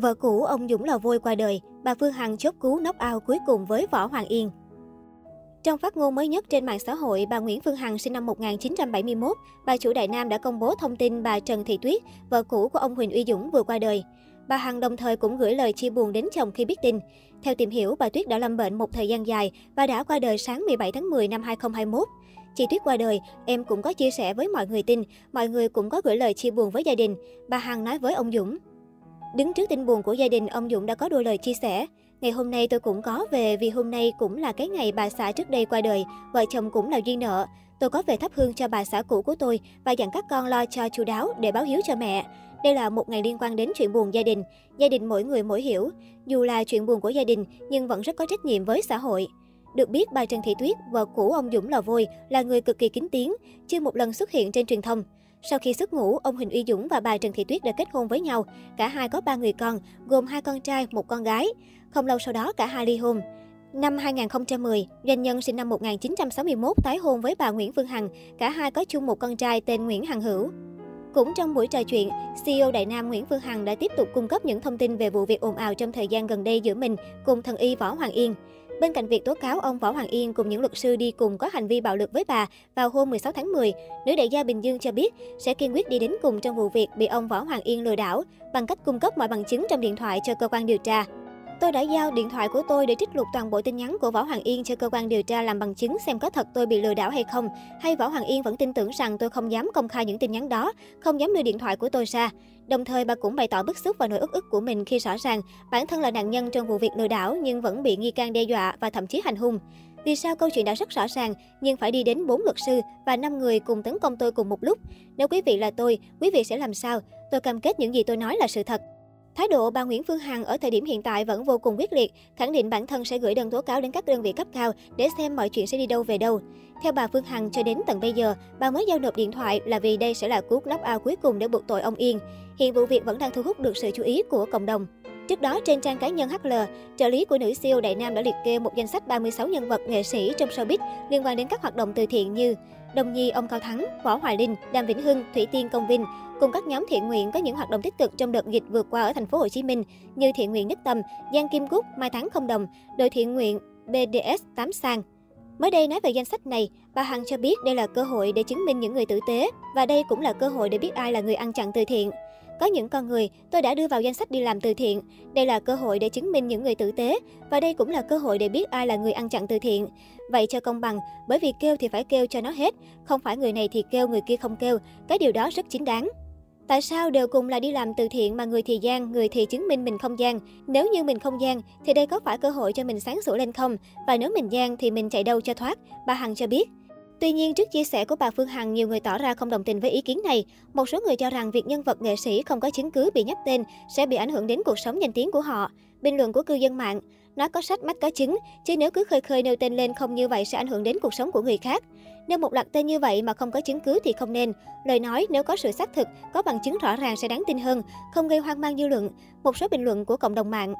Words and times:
Vợ 0.00 0.14
cũ 0.14 0.42
ông 0.42 0.68
Dũng 0.68 0.84
lò 0.84 0.98
vôi 0.98 1.18
qua 1.18 1.34
đời, 1.34 1.60
bà 1.84 1.94
Phương 1.94 2.12
Hằng 2.12 2.36
chốt 2.36 2.54
cứu 2.60 2.80
nóc 2.80 2.98
ao 2.98 3.20
cuối 3.20 3.38
cùng 3.46 3.66
với 3.66 3.86
Võ 3.90 4.06
Hoàng 4.06 4.26
Yên. 4.28 4.50
Trong 5.62 5.78
phát 5.78 5.96
ngôn 5.96 6.14
mới 6.14 6.28
nhất 6.28 6.44
trên 6.48 6.66
mạng 6.66 6.78
xã 6.78 6.94
hội, 6.94 7.26
bà 7.30 7.38
Nguyễn 7.38 7.60
Phương 7.60 7.76
Hằng 7.76 7.98
sinh 7.98 8.12
năm 8.12 8.26
1971, 8.26 9.36
bà 9.66 9.76
chủ 9.76 9.92
Đại 9.92 10.08
Nam 10.08 10.28
đã 10.28 10.38
công 10.38 10.58
bố 10.58 10.74
thông 10.74 10.96
tin 10.96 11.22
bà 11.22 11.40
Trần 11.40 11.64
Thị 11.64 11.78
Tuyết, 11.82 12.02
vợ 12.30 12.42
cũ 12.42 12.68
của 12.68 12.78
ông 12.78 12.94
Huỳnh 12.94 13.10
Uy 13.10 13.24
Dũng 13.28 13.50
vừa 13.50 13.62
qua 13.62 13.78
đời. 13.78 14.04
Bà 14.48 14.56
Hằng 14.56 14.80
đồng 14.80 14.96
thời 14.96 15.16
cũng 15.16 15.38
gửi 15.38 15.54
lời 15.54 15.72
chia 15.72 15.90
buồn 15.90 16.12
đến 16.12 16.24
chồng 16.34 16.52
khi 16.52 16.64
biết 16.64 16.78
tin. 16.82 16.98
Theo 17.42 17.54
tìm 17.54 17.70
hiểu, 17.70 17.96
bà 17.98 18.08
Tuyết 18.08 18.28
đã 18.28 18.38
lâm 18.38 18.56
bệnh 18.56 18.74
một 18.74 18.92
thời 18.92 19.08
gian 19.08 19.26
dài 19.26 19.52
và 19.76 19.86
đã 19.86 20.02
qua 20.02 20.18
đời 20.18 20.38
sáng 20.38 20.60
17 20.66 20.92
tháng 20.92 21.10
10 21.10 21.28
năm 21.28 21.42
2021. 21.42 22.08
Chị 22.54 22.66
Tuyết 22.70 22.80
qua 22.84 22.96
đời, 22.96 23.20
em 23.46 23.64
cũng 23.64 23.82
có 23.82 23.92
chia 23.92 24.10
sẻ 24.10 24.34
với 24.34 24.48
mọi 24.48 24.66
người 24.66 24.82
tin, 24.82 25.02
mọi 25.32 25.48
người 25.48 25.68
cũng 25.68 25.90
có 25.90 26.00
gửi 26.04 26.16
lời 26.16 26.34
chia 26.34 26.50
buồn 26.50 26.70
với 26.70 26.84
gia 26.84 26.94
đình. 26.94 27.16
Bà 27.48 27.58
Hằng 27.58 27.84
nói 27.84 27.98
với 27.98 28.14
ông 28.14 28.32
Dũng. 28.32 28.58
Đứng 29.36 29.52
trước 29.52 29.68
tin 29.68 29.86
buồn 29.86 30.02
của 30.02 30.12
gia 30.12 30.28
đình, 30.28 30.46
ông 30.46 30.68
Dũng 30.70 30.86
đã 30.86 30.94
có 30.94 31.08
đôi 31.08 31.24
lời 31.24 31.38
chia 31.38 31.52
sẻ. 31.62 31.86
Ngày 32.20 32.30
hôm 32.30 32.50
nay 32.50 32.68
tôi 32.68 32.80
cũng 32.80 33.02
có 33.02 33.26
về 33.30 33.56
vì 33.56 33.70
hôm 33.70 33.90
nay 33.90 34.12
cũng 34.18 34.36
là 34.36 34.52
cái 34.52 34.68
ngày 34.68 34.92
bà 34.92 35.08
xã 35.08 35.32
trước 35.32 35.50
đây 35.50 35.64
qua 35.64 35.80
đời, 35.80 36.04
vợ 36.32 36.44
chồng 36.50 36.70
cũng 36.70 36.90
là 36.90 37.00
duyên 37.04 37.18
nợ. 37.18 37.46
Tôi 37.80 37.90
có 37.90 38.02
về 38.06 38.16
thắp 38.16 38.32
hương 38.34 38.54
cho 38.54 38.68
bà 38.68 38.84
xã 38.84 39.02
cũ 39.02 39.22
của 39.22 39.34
tôi 39.34 39.60
và 39.84 39.92
dặn 39.92 40.08
các 40.12 40.24
con 40.30 40.46
lo 40.46 40.66
cho 40.66 40.88
chú 40.88 41.04
đáo 41.04 41.28
để 41.40 41.52
báo 41.52 41.64
hiếu 41.64 41.80
cho 41.86 41.96
mẹ. 41.96 42.26
Đây 42.64 42.74
là 42.74 42.90
một 42.90 43.08
ngày 43.08 43.22
liên 43.22 43.38
quan 43.38 43.56
đến 43.56 43.72
chuyện 43.74 43.92
buồn 43.92 44.14
gia 44.14 44.22
đình. 44.22 44.42
Gia 44.78 44.88
đình 44.88 45.06
mỗi 45.06 45.24
người 45.24 45.42
mỗi 45.42 45.62
hiểu. 45.62 45.90
Dù 46.26 46.42
là 46.42 46.64
chuyện 46.64 46.86
buồn 46.86 47.00
của 47.00 47.08
gia 47.08 47.24
đình 47.24 47.44
nhưng 47.70 47.88
vẫn 47.88 48.00
rất 48.00 48.16
có 48.16 48.26
trách 48.30 48.44
nhiệm 48.44 48.64
với 48.64 48.82
xã 48.82 48.96
hội. 48.96 49.26
Được 49.76 49.88
biết, 49.88 50.12
bà 50.12 50.24
Trần 50.24 50.40
Thị 50.44 50.54
Tuyết, 50.58 50.76
vợ 50.92 51.04
cũ 51.04 51.32
ông 51.32 51.50
Dũng 51.52 51.68
Lò 51.68 51.80
Vôi, 51.80 52.06
là 52.28 52.42
người 52.42 52.60
cực 52.60 52.78
kỳ 52.78 52.88
kín 52.88 53.08
tiếng, 53.12 53.34
chưa 53.66 53.80
một 53.80 53.96
lần 53.96 54.12
xuất 54.12 54.30
hiện 54.30 54.52
trên 54.52 54.66
truyền 54.66 54.82
thông. 54.82 55.02
Sau 55.42 55.58
khi 55.58 55.74
xuất 55.74 55.92
ngũ, 55.92 56.18
ông 56.18 56.36
Huỳnh 56.36 56.50
Uy 56.50 56.64
Dũng 56.66 56.88
và 56.88 57.00
bà 57.00 57.18
Trần 57.18 57.32
Thị 57.32 57.44
Tuyết 57.44 57.64
đã 57.64 57.72
kết 57.72 57.88
hôn 57.92 58.08
với 58.08 58.20
nhau. 58.20 58.44
Cả 58.76 58.88
hai 58.88 59.08
có 59.08 59.20
ba 59.20 59.36
người 59.36 59.52
con, 59.52 59.78
gồm 60.06 60.26
hai 60.26 60.42
con 60.42 60.60
trai, 60.60 60.86
một 60.90 61.08
con 61.08 61.22
gái. 61.22 61.46
Không 61.90 62.06
lâu 62.06 62.18
sau 62.18 62.32
đó, 62.32 62.52
cả 62.52 62.66
hai 62.66 62.86
ly 62.86 62.96
hôn. 62.96 63.20
Năm 63.72 63.98
2010, 63.98 64.86
doanh 65.04 65.22
nhân 65.22 65.42
sinh 65.42 65.56
năm 65.56 65.68
1961 65.68 66.76
tái 66.84 66.96
hôn 66.96 67.20
với 67.20 67.34
bà 67.38 67.50
Nguyễn 67.50 67.72
Phương 67.72 67.86
Hằng. 67.86 68.08
Cả 68.38 68.50
hai 68.50 68.70
có 68.70 68.84
chung 68.84 69.06
một 69.06 69.18
con 69.18 69.36
trai 69.36 69.60
tên 69.60 69.84
Nguyễn 69.84 70.04
Hằng 70.04 70.20
Hữu. 70.20 70.50
Cũng 71.14 71.32
trong 71.36 71.54
buổi 71.54 71.66
trò 71.66 71.82
chuyện, 71.82 72.08
CEO 72.44 72.72
Đại 72.72 72.86
Nam 72.86 73.08
Nguyễn 73.08 73.26
Phương 73.26 73.40
Hằng 73.40 73.64
đã 73.64 73.74
tiếp 73.74 73.92
tục 73.96 74.08
cung 74.14 74.28
cấp 74.28 74.44
những 74.44 74.60
thông 74.60 74.78
tin 74.78 74.96
về 74.96 75.10
vụ 75.10 75.24
việc 75.24 75.40
ồn 75.40 75.56
ào 75.56 75.74
trong 75.74 75.92
thời 75.92 76.08
gian 76.08 76.26
gần 76.26 76.44
đây 76.44 76.60
giữa 76.60 76.74
mình 76.74 76.96
cùng 77.24 77.42
thần 77.42 77.56
y 77.56 77.76
Võ 77.76 77.94
Hoàng 77.94 78.12
Yên. 78.12 78.34
Bên 78.80 78.92
cạnh 78.92 79.06
việc 79.06 79.24
tố 79.24 79.34
cáo 79.34 79.60
ông 79.60 79.78
Võ 79.78 79.90
Hoàng 79.90 80.06
Yên 80.06 80.34
cùng 80.34 80.48
những 80.48 80.60
luật 80.60 80.72
sư 80.74 80.96
đi 80.96 81.10
cùng 81.10 81.38
có 81.38 81.50
hành 81.52 81.68
vi 81.68 81.80
bạo 81.80 81.96
lực 81.96 82.12
với 82.12 82.24
bà, 82.28 82.46
vào 82.74 82.90
hôm 82.90 83.10
16 83.10 83.32
tháng 83.32 83.52
10, 83.52 83.72
nữ 84.06 84.16
đại 84.16 84.28
gia 84.28 84.44
Bình 84.44 84.64
Dương 84.64 84.78
cho 84.78 84.92
biết 84.92 85.14
sẽ 85.38 85.54
kiên 85.54 85.74
quyết 85.74 85.88
đi 85.88 85.98
đến 85.98 86.14
cùng 86.22 86.40
trong 86.40 86.56
vụ 86.56 86.68
việc 86.68 86.88
bị 86.96 87.06
ông 87.06 87.28
Võ 87.28 87.40
Hoàng 87.40 87.60
Yên 87.64 87.82
lừa 87.82 87.96
đảo 87.96 88.22
bằng 88.52 88.66
cách 88.66 88.78
cung 88.84 89.00
cấp 89.00 89.18
mọi 89.18 89.28
bằng 89.28 89.44
chứng 89.44 89.66
trong 89.70 89.80
điện 89.80 89.96
thoại 89.96 90.20
cho 90.24 90.34
cơ 90.34 90.48
quan 90.48 90.66
điều 90.66 90.78
tra. 90.78 91.04
Tôi 91.60 91.72
đã 91.72 91.80
giao 91.80 92.10
điện 92.10 92.28
thoại 92.28 92.48
của 92.48 92.62
tôi 92.68 92.86
để 92.86 92.94
trích 92.98 93.16
lục 93.16 93.26
toàn 93.32 93.50
bộ 93.50 93.62
tin 93.62 93.76
nhắn 93.76 93.96
của 94.00 94.10
Võ 94.10 94.22
Hoàng 94.22 94.42
Yên 94.42 94.64
cho 94.64 94.76
cơ 94.76 94.88
quan 94.92 95.08
điều 95.08 95.22
tra 95.22 95.42
làm 95.42 95.58
bằng 95.58 95.74
chứng 95.74 95.96
xem 96.06 96.18
có 96.18 96.30
thật 96.30 96.46
tôi 96.54 96.66
bị 96.66 96.82
lừa 96.82 96.94
đảo 96.94 97.10
hay 97.10 97.24
không. 97.32 97.48
Hay 97.80 97.96
Võ 97.96 98.08
Hoàng 98.08 98.24
Yên 98.24 98.42
vẫn 98.42 98.56
tin 98.56 98.72
tưởng 98.72 98.90
rằng 98.98 99.18
tôi 99.18 99.30
không 99.30 99.52
dám 99.52 99.70
công 99.74 99.88
khai 99.88 100.04
những 100.04 100.18
tin 100.18 100.32
nhắn 100.32 100.48
đó, 100.48 100.72
không 101.00 101.20
dám 101.20 101.34
đưa 101.34 101.42
điện 101.42 101.58
thoại 101.58 101.76
của 101.76 101.88
tôi 101.88 102.04
ra. 102.04 102.30
Đồng 102.66 102.84
thời 102.84 103.04
bà 103.04 103.14
cũng 103.14 103.36
bày 103.36 103.48
tỏ 103.48 103.62
bức 103.62 103.78
xúc 103.78 103.96
và 103.98 104.08
nỗi 104.08 104.18
ức 104.18 104.32
ức 104.32 104.44
của 104.50 104.60
mình 104.60 104.84
khi 104.84 104.98
rõ 104.98 105.16
ràng 105.24 105.40
bản 105.70 105.86
thân 105.86 106.00
là 106.00 106.10
nạn 106.10 106.30
nhân 106.30 106.50
trong 106.50 106.66
vụ 106.66 106.78
việc 106.78 106.90
lừa 106.96 107.08
đảo 107.08 107.36
nhưng 107.42 107.60
vẫn 107.60 107.82
bị 107.82 107.96
nghi 107.96 108.10
can 108.10 108.32
đe 108.32 108.42
dọa 108.42 108.76
và 108.80 108.90
thậm 108.90 109.06
chí 109.06 109.22
hành 109.24 109.36
hung. 109.36 109.58
Vì 110.04 110.16
sao 110.16 110.36
câu 110.36 110.50
chuyện 110.50 110.64
đã 110.64 110.74
rất 110.74 110.88
rõ 110.90 111.06
ràng 111.08 111.34
nhưng 111.60 111.76
phải 111.76 111.90
đi 111.90 112.02
đến 112.02 112.26
4 112.26 112.40
luật 112.44 112.56
sư 112.66 112.80
và 113.06 113.16
5 113.16 113.38
người 113.38 113.60
cùng 113.60 113.82
tấn 113.82 113.98
công 113.98 114.16
tôi 114.16 114.32
cùng 114.32 114.48
một 114.48 114.64
lúc? 114.64 114.78
Nếu 115.16 115.28
quý 115.28 115.42
vị 115.46 115.56
là 115.56 115.70
tôi, 115.70 115.98
quý 116.20 116.30
vị 116.34 116.44
sẽ 116.44 116.56
làm 116.56 116.74
sao? 116.74 117.00
Tôi 117.30 117.40
cam 117.40 117.60
kết 117.60 117.80
những 117.80 117.94
gì 117.94 118.02
tôi 118.02 118.16
nói 118.16 118.36
là 118.40 118.46
sự 118.46 118.62
thật. 118.62 118.82
Thái 119.34 119.48
độ 119.48 119.70
bà 119.70 119.84
Nguyễn 119.84 120.02
Phương 120.02 120.18
Hằng 120.18 120.44
ở 120.44 120.56
thời 120.56 120.70
điểm 120.70 120.84
hiện 120.84 121.02
tại 121.02 121.24
vẫn 121.24 121.44
vô 121.44 121.58
cùng 121.58 121.76
quyết 121.78 121.92
liệt, 121.92 122.12
khẳng 122.36 122.52
định 122.52 122.70
bản 122.70 122.86
thân 122.86 123.04
sẽ 123.04 123.18
gửi 123.18 123.34
đơn 123.34 123.50
tố 123.50 123.62
cáo 123.62 123.80
đến 123.80 123.92
các 123.92 124.06
đơn 124.06 124.22
vị 124.22 124.32
cấp 124.32 124.46
cao 124.52 124.72
để 124.96 125.08
xem 125.18 125.36
mọi 125.36 125.48
chuyện 125.48 125.66
sẽ 125.66 125.78
đi 125.78 125.86
đâu 125.86 126.02
về 126.02 126.18
đâu. 126.18 126.40
Theo 126.82 126.92
bà 126.92 127.06
Phương 127.06 127.24
Hằng, 127.24 127.50
cho 127.50 127.62
đến 127.62 127.78
tận 127.86 128.00
bây 128.00 128.12
giờ, 128.12 128.34
bà 128.58 128.70
mới 128.70 128.84
giao 128.88 128.98
nộp 128.98 129.16
điện 129.16 129.32
thoại 129.32 129.60
là 129.64 129.78
vì 129.78 129.96
đây 129.96 130.14
sẽ 130.14 130.28
là 130.28 130.40
cú 130.40 130.60
knock 130.60 130.82
out 130.94 131.04
cuối 131.04 131.16
cùng 131.16 131.38
để 131.38 131.48
buộc 131.48 131.66
tội 131.66 131.80
ông 131.80 131.94
Yên. 131.94 132.18
Hiện 132.58 132.74
vụ 132.74 132.86
việc 132.86 133.04
vẫn 133.04 133.18
đang 133.18 133.30
thu 133.30 133.42
hút 133.42 133.60
được 133.60 133.76
sự 133.76 133.90
chú 133.94 134.02
ý 134.02 134.22
của 134.22 134.46
cộng 134.52 134.66
đồng. 134.66 134.86
Trước 135.30 135.40
đó, 135.40 135.60
trên 135.64 135.80
trang 135.80 135.98
cá 135.98 136.08
nhân 136.08 136.28
HL, 136.28 136.52
trợ 136.96 137.08
lý 137.08 137.24
của 137.24 137.38
nữ 137.38 137.54
siêu 137.54 137.80
Đại 137.80 137.94
Nam 137.94 138.14
đã 138.14 138.22
liệt 138.22 138.34
kê 138.44 138.58
một 138.58 138.74
danh 138.76 138.86
sách 138.86 139.08
36 139.08 139.48
nhân 139.48 139.68
vật 139.68 139.80
nghệ 139.88 140.02
sĩ 140.02 140.32
trong 140.38 140.48
showbiz 140.48 140.78
liên 141.10 141.26
quan 141.26 141.36
đến 141.36 141.46
các 141.48 141.62
hoạt 141.62 141.76
động 141.76 141.92
từ 141.92 142.06
thiện 142.06 142.34
như 142.34 142.54
Đồng 142.94 143.12
Nhi 143.12 143.30
ông 143.30 143.48
Cao 143.48 143.60
Thắng, 143.60 143.86
Võ 144.04 144.14
Hoài 144.16 144.36
Linh, 144.38 144.56
Đàm 144.72 144.86
Vĩnh 144.86 145.02
Hưng, 145.02 145.24
Thủy 145.34 145.46
Tiên 145.46 145.68
Công 145.68 145.86
Vinh 145.86 146.04
cùng 146.40 146.52
các 146.52 146.66
nhóm 146.66 146.86
thiện 146.88 147.08
nguyện 147.08 147.30
có 147.32 147.40
những 147.40 147.56
hoạt 147.56 147.70
động 147.70 147.82
tích 147.82 147.98
cực 147.98 148.18
trong 148.18 148.32
đợt 148.32 148.46
dịch 148.46 148.62
vừa 148.68 148.82
qua 148.82 149.02
ở 149.02 149.12
thành 149.12 149.26
phố 149.26 149.38
Hồ 149.38 149.48
Chí 149.48 149.62
Minh 149.62 149.84
như 150.14 150.30
thiện 150.34 150.50
nguyện 150.50 150.68
Nhất 150.68 150.78
Tâm, 150.84 151.00
Giang 151.34 151.48
Kim 151.48 151.66
Cúc, 151.66 151.86
Mai 151.98 152.10
Thắng 152.10 152.30
Không 152.30 152.46
Đồng, 152.46 152.66
đội 152.98 153.10
thiện 153.10 153.34
nguyện 153.34 153.58
BDS 153.86 154.42
8 154.56 154.72
Sang. 154.72 155.02
Mới 155.58 155.70
đây 155.70 155.88
nói 155.88 156.00
về 156.02 156.10
danh 156.10 156.24
sách 156.24 156.46
này, 156.46 156.68
bà 156.94 157.02
Hằng 157.02 157.22
cho 157.26 157.36
biết 157.36 157.54
đây 157.64 157.74
là 157.74 157.86
cơ 157.86 158.02
hội 158.02 158.32
để 158.32 158.42
chứng 158.42 158.64
minh 158.64 158.80
những 158.80 158.94
người 158.94 159.06
tử 159.06 159.20
tế 159.28 159.50
và 159.76 159.86
đây 159.86 160.02
cũng 160.08 160.20
là 160.20 160.32
cơ 160.32 160.48
hội 160.48 160.68
để 160.68 160.78
biết 160.78 160.94
ai 160.94 161.12
là 161.12 161.20
người 161.20 161.34
ăn 161.34 161.52
chặn 161.52 161.70
từ 161.74 161.84
thiện. 161.84 162.10
Có 162.60 162.66
những 162.66 162.88
con 162.88 163.08
người 163.08 163.30
tôi 163.50 163.62
đã 163.62 163.74
đưa 163.74 163.88
vào 163.88 164.00
danh 164.00 164.14
sách 164.14 164.30
đi 164.30 164.40
làm 164.40 164.60
từ 164.60 164.74
thiện. 164.74 165.00
Đây 165.34 165.46
là 165.46 165.60
cơ 165.60 165.74
hội 165.74 165.98
để 165.98 166.08
chứng 166.08 166.32
minh 166.32 166.48
những 166.48 166.62
người 166.62 166.74
tử 166.74 166.92
tế 166.92 167.18
và 167.50 167.60
đây 167.60 167.74
cũng 167.74 167.88
là 167.88 168.02
cơ 168.02 168.18
hội 168.18 168.38
để 168.38 168.48
biết 168.48 168.70
ai 168.70 168.86
là 168.86 168.96
người 168.96 169.12
ăn 169.12 169.28
chặn 169.28 169.46
từ 169.46 169.58
thiện. 169.58 169.88
Vậy 170.30 170.46
cho 170.46 170.60
công 170.60 170.80
bằng, 170.80 170.98
bởi 171.28 171.38
vì 171.38 171.52
kêu 171.60 171.76
thì 171.76 171.88
phải 171.88 172.04
kêu 172.04 172.26
cho 172.26 172.40
nó 172.40 172.50
hết, 172.50 172.74
không 173.04 173.20
phải 173.20 173.36
người 173.36 173.52
này 173.52 173.68
thì 173.72 173.84
kêu 173.90 174.08
người 174.08 174.20
kia 174.26 174.36
không 174.36 174.56
kêu, 174.56 174.78
cái 175.08 175.18
điều 175.18 175.32
đó 175.32 175.50
rất 175.52 175.66
chính 175.68 175.84
đáng. 175.84 176.08
Tại 176.68 176.82
sao 176.82 177.10
đều 177.10 177.26
cùng 177.26 177.48
là 177.48 177.60
đi 177.60 177.72
làm 177.72 177.94
từ 177.94 178.08
thiện 178.10 178.36
mà 178.36 178.44
người 178.44 178.62
thì 178.62 178.78
gian, 178.82 179.12
người 179.12 179.28
thì 179.28 179.46
chứng 179.46 179.68
minh 179.68 179.84
mình 179.84 179.98
không 179.98 180.18
gian? 180.18 180.40
Nếu 180.66 180.88
như 180.92 181.04
mình 181.04 181.18
không 181.18 181.40
gian, 181.40 181.60
thì 181.84 181.94
đây 181.94 182.06
có 182.06 182.20
phải 182.24 182.38
cơ 182.38 182.50
hội 182.50 182.72
cho 182.72 182.84
mình 182.84 183.00
sáng 183.00 183.22
sủa 183.22 183.36
lên 183.36 183.52
không? 183.52 183.76
Và 184.06 184.16
nếu 184.16 184.30
mình 184.34 184.52
gian 184.52 184.76
thì 184.76 184.90
mình 184.90 185.10
chạy 185.10 185.24
đâu 185.24 185.40
cho 185.40 185.54
thoát? 185.54 185.78
Bà 186.06 186.14
Hằng 186.14 186.34
cho 186.34 186.46
biết. 186.46 186.68
Tuy 187.20 187.32
nhiên, 187.32 187.54
trước 187.54 187.70
chia 187.70 187.84
sẻ 187.84 188.04
của 188.04 188.16
bà 188.16 188.30
Phương 188.30 188.48
Hằng, 188.48 188.74
nhiều 188.74 188.88
người 188.88 189.00
tỏ 189.00 189.18
ra 189.18 189.34
không 189.34 189.50
đồng 189.50 189.64
tình 189.64 189.80
với 189.80 189.90
ý 189.90 190.00
kiến 190.00 190.20
này. 190.24 190.44
Một 190.72 190.88
số 190.88 191.00
người 191.06 191.16
cho 191.16 191.30
rằng 191.30 191.50
việc 191.50 191.66
nhân 191.66 191.82
vật 191.82 192.02
nghệ 192.02 192.16
sĩ 192.16 192.42
không 192.42 192.60
có 192.60 192.70
chứng 192.70 192.90
cứ 192.90 193.10
bị 193.14 193.24
nhắc 193.24 193.38
tên 193.46 193.64
sẽ 193.96 194.06
bị 194.06 194.16
ảnh 194.16 194.28
hưởng 194.28 194.46
đến 194.46 194.60
cuộc 194.64 194.78
sống 194.78 195.02
danh 195.02 195.12
tiếng 195.12 195.30
của 195.30 195.40
họ. 195.40 195.70
Bình 196.02 196.16
luận 196.16 196.32
của 196.32 196.42
cư 196.42 196.54
dân 196.54 196.76
mạng, 196.76 197.00
nói 197.36 197.48
có 197.48 197.62
sách 197.62 197.82
mắt 197.82 197.96
có 198.00 198.10
chứng, 198.10 198.38
chứ 198.64 198.76
nếu 198.76 198.90
cứ 198.90 199.04
khơi 199.04 199.20
khơi 199.20 199.42
nêu 199.42 199.56
tên 199.56 199.76
lên 199.76 199.94
không 199.94 200.14
như 200.14 200.28
vậy 200.28 200.44
sẽ 200.44 200.58
ảnh 200.58 200.66
hưởng 200.66 200.82
đến 200.82 200.96
cuộc 201.02 201.14
sống 201.14 201.32
của 201.32 201.42
người 201.42 201.56
khác. 201.56 201.84
Nếu 202.28 202.38
một 202.38 202.52
loạt 202.52 202.66
tên 202.72 202.86
như 202.86 202.98
vậy 202.98 203.22
mà 203.22 203.34
không 203.34 203.50
có 203.50 203.60
chứng 203.60 203.80
cứ 203.80 203.98
thì 204.04 204.12
không 204.12 204.32
nên. 204.32 204.52
Lời 204.86 205.00
nói 205.00 205.26
nếu 205.30 205.42
có 205.42 205.56
sự 205.56 205.72
xác 205.72 205.94
thực, 205.94 206.08
có 206.34 206.42
bằng 206.42 206.58
chứng 206.64 206.78
rõ 206.82 206.96
ràng 206.96 207.16
sẽ 207.16 207.28
đáng 207.28 207.42
tin 207.46 207.58
hơn, 207.58 207.82
không 208.14 208.28
gây 208.28 208.38
hoang 208.38 208.60
mang 208.60 208.76
dư 208.76 208.88
luận. 208.88 209.10
Một 209.42 209.56
số 209.56 209.68
bình 209.68 209.84
luận 209.84 210.04
của 210.04 210.16
cộng 210.16 210.34
đồng 210.34 210.50
mạng 210.50 210.74